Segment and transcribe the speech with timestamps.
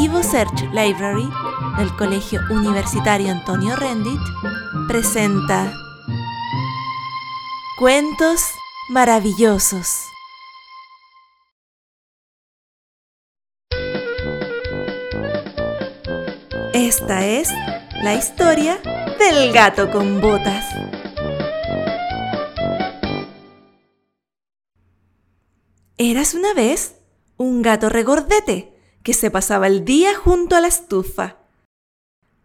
[0.00, 1.28] Ivo Search Library
[1.76, 4.20] del Colegio Universitario Antonio Rendit
[4.86, 5.74] presenta
[7.80, 8.40] Cuentos
[8.90, 10.04] maravillosos.
[16.72, 17.50] Esta es
[18.04, 18.78] la historia
[19.18, 20.64] del gato con botas.
[25.96, 26.94] Eras una vez
[27.36, 31.38] un gato regordete que se pasaba el día junto a la estufa,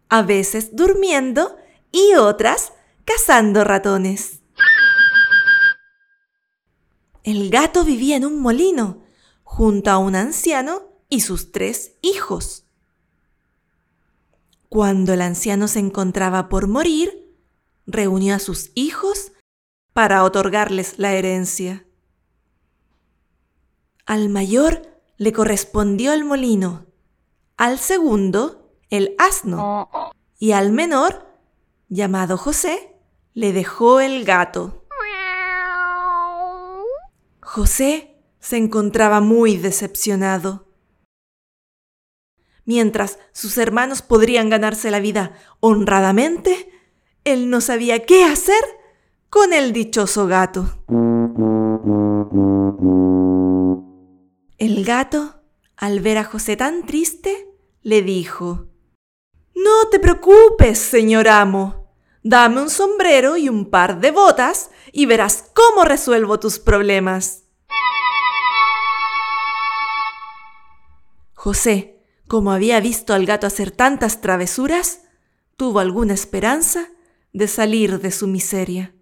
[0.09, 1.57] a veces durmiendo
[1.91, 2.73] y otras
[3.05, 4.39] cazando ratones.
[7.23, 9.03] El gato vivía en un molino
[9.43, 12.65] junto a un anciano y sus tres hijos.
[14.67, 17.31] Cuando el anciano se encontraba por morir,
[17.85, 19.31] reunió a sus hijos
[19.93, 21.85] para otorgarles la herencia.
[24.05, 24.92] Al mayor
[25.23, 26.85] le correspondió el molino,
[27.55, 29.89] al segundo el asno
[30.37, 31.25] y al menor,
[31.87, 32.97] llamado José,
[33.33, 34.85] le dejó el gato.
[37.41, 40.67] José se encontraba muy decepcionado.
[42.65, 46.69] Mientras sus hermanos podrían ganarse la vida honradamente,
[47.23, 48.61] él no sabía qué hacer
[49.29, 50.83] con el dichoso gato.
[54.65, 55.41] El gato,
[55.75, 57.49] al ver a José tan triste,
[57.81, 58.69] le dijo,
[59.53, 61.93] No te preocupes, señor amo.
[62.23, 67.43] Dame un sombrero y un par de botas y verás cómo resuelvo tus problemas.
[71.33, 71.99] José,
[72.29, 75.01] como había visto al gato hacer tantas travesuras,
[75.57, 76.87] tuvo alguna esperanza
[77.33, 78.95] de salir de su miseria.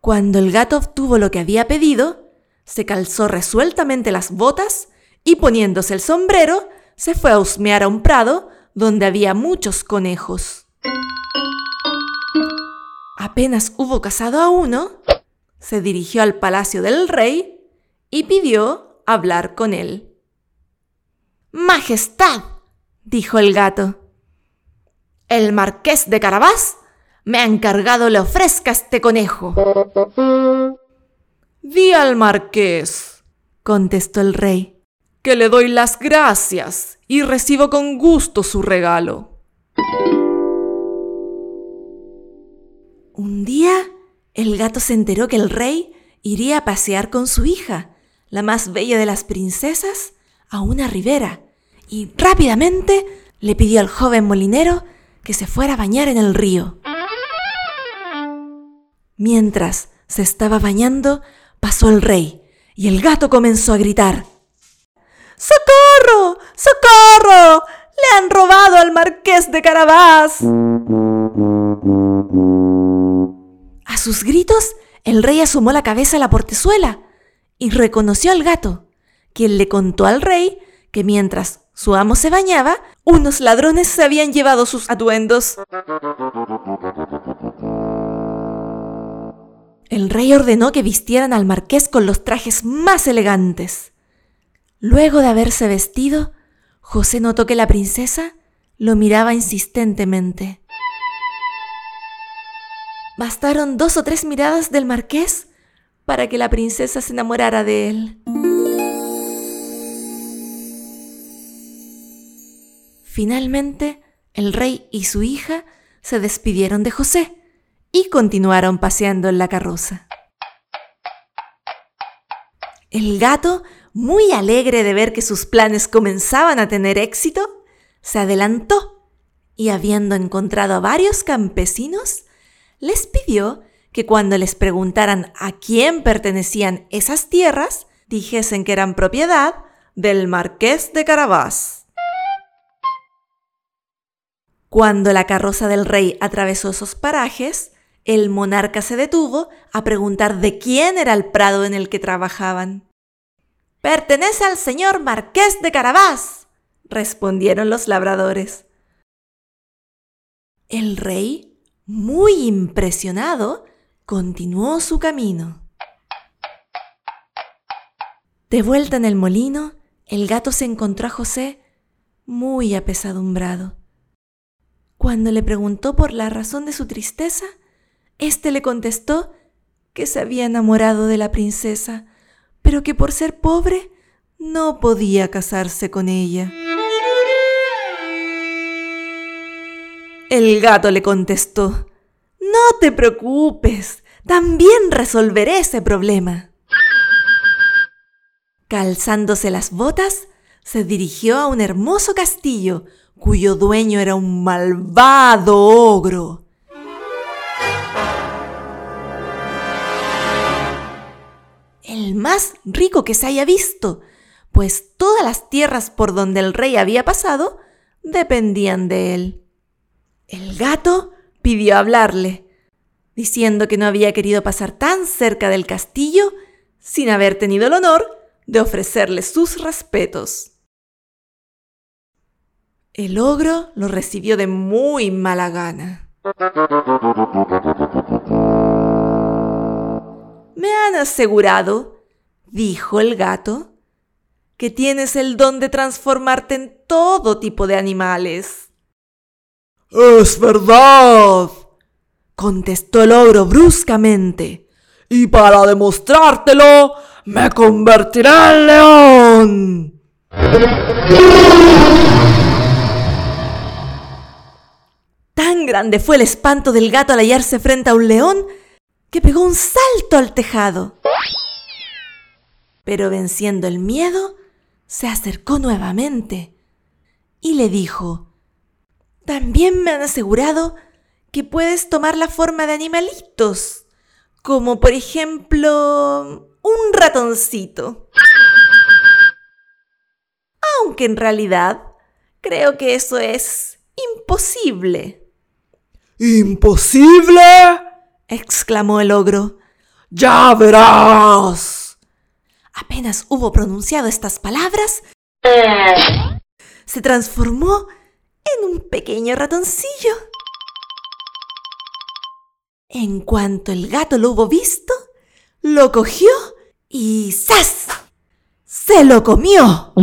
[0.00, 2.25] Cuando el gato obtuvo lo que había pedido,
[2.66, 4.88] se calzó resueltamente las botas
[5.24, 10.66] y poniéndose el sombrero, se fue a husmear a un prado donde había muchos conejos.
[13.18, 14.90] Apenas hubo cazado a uno,
[15.58, 17.60] se dirigió al palacio del rey
[18.10, 20.12] y pidió hablar con él.
[21.52, 22.42] Majestad,
[23.04, 23.94] dijo el gato,
[25.28, 26.76] el marqués de Carabás
[27.24, 29.54] me ha encargado le ofrezca este conejo.
[31.68, 33.24] Di al marqués,
[33.64, 34.80] contestó el rey,
[35.22, 39.40] que le doy las gracias y recibo con gusto su regalo.
[43.12, 43.82] Un día,
[44.34, 47.90] el gato se enteró que el rey iría a pasear con su hija,
[48.28, 50.12] la más bella de las princesas,
[50.48, 51.40] a una ribera,
[51.88, 53.04] y rápidamente
[53.40, 54.84] le pidió al joven molinero
[55.24, 56.78] que se fuera a bañar en el río.
[59.16, 61.22] Mientras se estaba bañando,
[61.66, 62.40] pasó el rey
[62.76, 64.24] y el gato comenzó a gritar.
[65.36, 66.38] ¡Socorro!
[66.54, 67.64] ¡Socorro!
[67.66, 70.42] ¡Le han robado al marqués de Carabás!
[73.84, 77.00] A sus gritos, el rey asomó la cabeza a la portezuela
[77.58, 78.86] y reconoció al gato,
[79.32, 80.60] quien le contó al rey
[80.92, 85.56] que mientras su amo se bañaba, unos ladrones se habían llevado sus atuendos.
[89.88, 93.92] El rey ordenó que vistieran al marqués con los trajes más elegantes.
[94.80, 96.32] Luego de haberse vestido,
[96.80, 98.34] José notó que la princesa
[98.78, 100.60] lo miraba insistentemente.
[103.16, 105.48] Bastaron dos o tres miradas del marqués
[106.04, 108.18] para que la princesa se enamorara de él.
[113.04, 114.02] Finalmente,
[114.34, 115.64] el rey y su hija
[116.02, 117.36] se despidieron de José
[117.92, 120.06] y continuaron paseando en la carroza.
[122.90, 127.64] El gato, muy alegre de ver que sus planes comenzaban a tener éxito,
[128.00, 129.10] se adelantó
[129.56, 132.24] y habiendo encontrado a varios campesinos,
[132.78, 139.54] les pidió que cuando les preguntaran a quién pertenecían esas tierras, dijesen que eran propiedad
[139.94, 141.86] del marqués de Carabás.
[144.68, 147.72] Cuando la carroza del rey atravesó esos parajes,
[148.06, 152.88] el monarca se detuvo a preguntar de quién era el prado en el que trabajaban.
[153.80, 156.46] Pertenece al señor marqués de Carabás,
[156.84, 158.64] respondieron los labradores.
[160.68, 163.64] El rey, muy impresionado,
[164.04, 165.62] continuó su camino.
[168.50, 169.74] De vuelta en el molino,
[170.06, 171.60] el gato se encontró a José
[172.24, 173.76] muy apesadumbrado.
[174.96, 177.46] Cuando le preguntó por la razón de su tristeza,
[178.18, 179.32] este le contestó
[179.92, 182.06] que se había enamorado de la princesa,
[182.62, 183.90] pero que por ser pobre
[184.38, 186.52] no podía casarse con ella.
[190.28, 191.86] El gato le contestó,
[192.40, 196.50] No te preocupes, también resolveré ese problema.
[198.68, 200.26] Calzándose las botas,
[200.64, 202.84] se dirigió a un hermoso castillo
[203.16, 206.45] cuyo dueño era un malvado ogro.
[212.06, 214.00] El más rico que se haya visto,
[214.52, 217.58] pues todas las tierras por donde el rey había pasado
[218.04, 219.44] dependían de él.
[220.28, 221.10] El gato
[221.42, 222.46] pidió hablarle,
[223.16, 226.32] diciendo que no había querido pasar tan cerca del castillo
[226.78, 228.06] sin haber tenido el honor
[228.46, 230.52] de ofrecerle sus respetos.
[232.92, 236.08] El ogro lo recibió de muy mala gana.
[240.54, 241.95] Me han asegurado,
[242.56, 243.74] dijo el gato,
[244.56, 248.70] que tienes el don de transformarte en todo tipo de animales.
[249.90, 251.50] Es verdad,
[252.34, 254.70] contestó el ogro bruscamente.
[255.10, 256.94] Y para demostrártelo,
[257.26, 260.00] me convertiré en león.
[265.34, 268.46] Tan grande fue el espanto del gato al hallarse frente a un león
[269.10, 270.94] que pegó un salto al tejado.
[272.86, 274.36] Pero venciendo el miedo,
[274.86, 276.54] se acercó nuevamente
[277.40, 278.32] y le dijo,
[279.24, 280.76] también me han asegurado
[281.32, 283.86] que puedes tomar la forma de animalitos,
[284.40, 288.08] como por ejemplo un ratoncito.
[290.78, 291.82] Aunque en realidad
[292.40, 293.80] creo que eso es
[294.14, 295.28] imposible.
[296.20, 297.42] ¿Imposible?
[298.28, 299.58] exclamó el ogro.
[300.08, 301.85] Ya verás.
[302.76, 305.02] Apenas hubo pronunciado estas palabras,
[306.84, 307.86] se transformó
[308.44, 310.12] en un pequeño ratoncillo.
[312.88, 314.92] En cuanto el gato lo hubo visto,
[315.62, 316.28] lo cogió
[316.88, 317.86] y ¡zas!
[318.64, 319.94] ¡Se lo comió!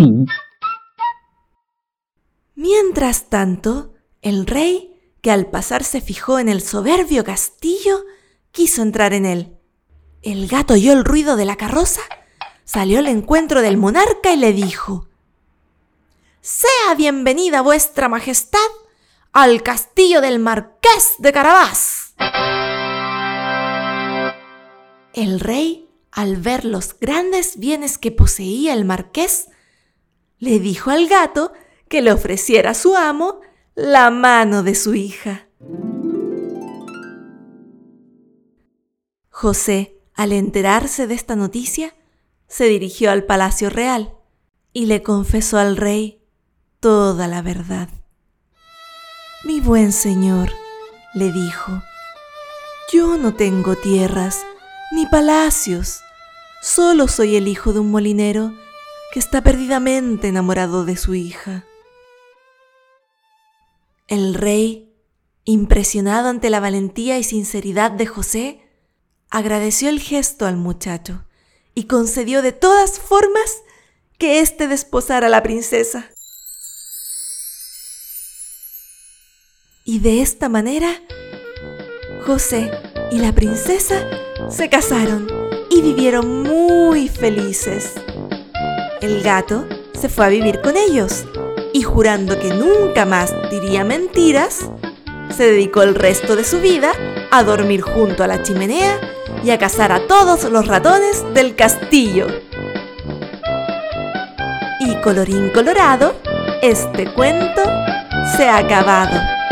[2.56, 8.04] Mientras tanto, el rey que al pasar se fijó en el soberbio castillo,
[8.52, 9.60] quiso entrar en él.
[10.24, 12.02] El gato oyó el ruido de la carroza,
[12.66, 15.08] salió al encuentro del monarca y le dijo,
[16.42, 18.60] Sea bienvenida vuestra majestad
[19.32, 22.14] al castillo del marqués de Carabás.
[25.14, 29.50] El rey, al ver los grandes bienes que poseía el marqués,
[30.40, 31.54] le dijo al gato
[31.88, 33.42] que le ofreciera a su amo
[33.76, 35.48] la mano de su hija.
[39.30, 41.94] José, al enterarse de esta noticia,
[42.54, 44.14] se dirigió al palacio real
[44.74, 46.22] y le confesó al rey
[46.80, 47.90] toda la verdad.
[49.44, 50.52] Mi buen señor,
[51.16, 51.82] le dijo,
[52.92, 54.46] yo no tengo tierras
[54.92, 56.02] ni palacios,
[56.62, 58.54] solo soy el hijo de un molinero
[59.12, 61.66] que está perdidamente enamorado de su hija.
[64.08, 64.94] El rey,
[65.44, 68.70] impresionado ante la valentía y sinceridad de José,
[69.32, 71.26] agradeció el gesto al muchacho
[71.76, 73.64] y concedió de todas formas
[74.18, 76.10] que éste desposara a la princesa.
[79.86, 81.02] Y de esta manera,
[82.26, 82.72] José
[83.12, 84.08] y la princesa
[84.50, 85.28] se casaron
[85.70, 87.94] y vivieron muy felices.
[89.02, 89.68] El gato
[90.00, 91.26] se fue a vivir con ellos
[91.74, 94.70] y jurando que nunca más diría mentiras,
[95.36, 96.94] se dedicó el resto de su vida
[97.32, 99.13] a dormir junto a la chimenea
[99.44, 102.28] y a cazar a todos los ratones del castillo.
[104.80, 106.16] Y colorín colorado,
[106.62, 107.62] este cuento
[108.38, 109.43] se ha acabado.